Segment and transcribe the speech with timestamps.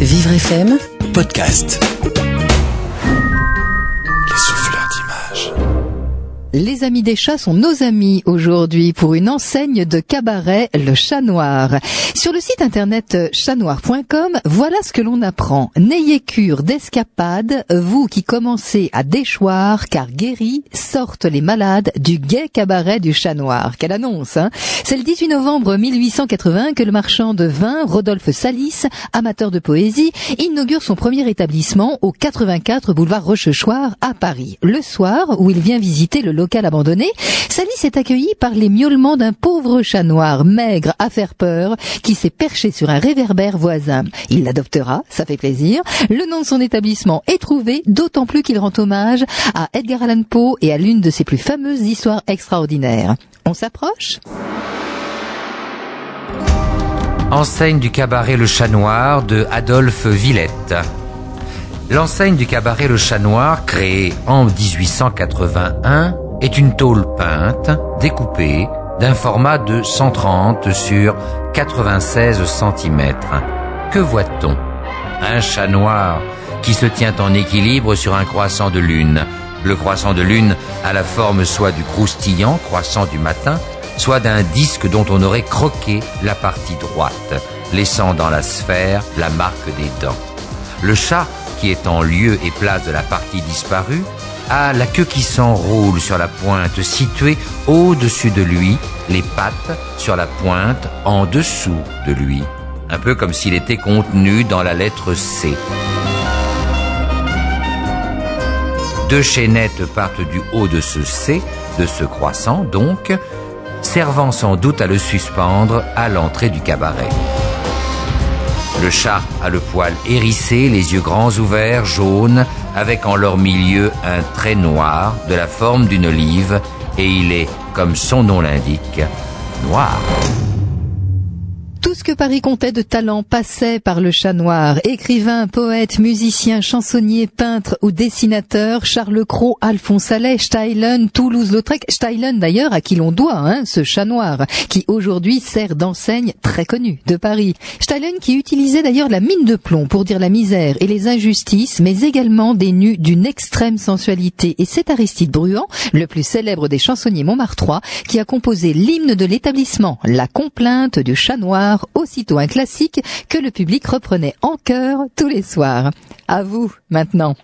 [0.00, 0.78] Vivre FM
[1.12, 1.95] Podcast.
[6.58, 11.20] Les amis des chats sont nos amis aujourd'hui pour une enseigne de cabaret Le Chat
[11.20, 11.80] Noir.
[12.14, 15.70] Sur le site internet chatnoir.com, voilà ce que l'on apprend.
[15.76, 22.48] N'ayez cure d'escapade, vous qui commencez à déchoir, car guéris sortent les malades du gai
[22.50, 23.76] cabaret du Chat Noir.
[23.76, 24.48] Quelle annonce, hein
[24.82, 30.10] C'est le 18 novembre 1880 que le marchand de vin, Rodolphe Salis, amateur de poésie,
[30.38, 34.56] inaugure son premier établissement au 84 boulevard Rochechouart à Paris.
[34.62, 37.10] Le soir, où il vient visiter le local abandonné,
[37.48, 42.14] Salis est accueilli par les miaulements d'un pauvre chat noir, maigre, à faire peur, qui
[42.14, 44.04] s'est perché sur un réverbère voisin.
[44.30, 45.82] Il l'adoptera, ça fait plaisir.
[46.10, 50.22] Le nom de son établissement est trouvé, d'autant plus qu'il rend hommage à Edgar Allan
[50.22, 53.16] Poe et à l'une de ses plus fameuses histoires extraordinaires.
[53.46, 54.18] On s'approche?
[57.30, 60.74] Enseigne du cabaret Le Chat Noir de Adolphe Villette.
[61.90, 67.70] L'enseigne du cabaret Le Chat Noir, créée en 1881, est une tôle peinte,
[68.00, 68.68] découpée,
[69.00, 71.14] d'un format de 130 sur
[71.54, 73.14] 96 cm.
[73.92, 74.56] Que voit-on?
[75.22, 76.20] Un chat noir
[76.62, 79.24] qui se tient en équilibre sur un croissant de lune.
[79.64, 83.58] Le croissant de lune a la forme soit du croustillant croissant du matin,
[83.96, 89.30] soit d'un disque dont on aurait croqué la partie droite, laissant dans la sphère la
[89.30, 90.16] marque des dents.
[90.82, 91.26] Le chat,
[91.60, 94.04] qui est en lieu et place de la partie disparue,
[94.50, 100.16] a la queue qui s'enroule sur la pointe située au-dessus de lui, les pattes sur
[100.16, 102.42] la pointe en dessous de lui,
[102.90, 105.54] un peu comme s'il était contenu dans la lettre C.
[109.08, 111.40] Deux chaînettes partent du haut de ce C,
[111.78, 113.12] de ce croissant donc,
[113.82, 117.08] servant sans doute à le suspendre à l'entrée du cabaret.
[118.82, 123.90] Le chat a le poil hérissé, les yeux grands ouverts, jaunes, avec en leur milieu
[124.04, 126.60] un trait noir de la forme d'une olive,
[126.98, 129.00] et il est, comme son nom l'indique,
[129.64, 129.98] noir.
[131.96, 134.78] Ce que Paris comptait de talent passait par le chat noir.
[134.84, 142.74] Écrivain, poète, musicien, chansonnier, peintre ou dessinateur, Charles Cros, Alphonse Allais, Steilen, Toulouse-Lautrec, Steilen d'ailleurs
[142.74, 147.16] à qui l'on doit hein, ce chat noir, qui aujourd'hui sert d'enseigne très connue de
[147.16, 147.54] Paris.
[147.80, 151.80] Steilen qui utilisait d'ailleurs la mine de plomb pour dire la misère et les injustices,
[151.80, 154.54] mais également des nus d'une extrême sensualité.
[154.58, 159.24] Et c'est Aristide Bruand, le plus célèbre des chansonniers montmartrois, qui a composé l'hymne de
[159.24, 165.00] l'établissement, La complainte du chat noir aussitôt un classique que le public reprenait en chœur
[165.16, 165.90] tous les soirs.
[166.28, 167.36] À vous, maintenant.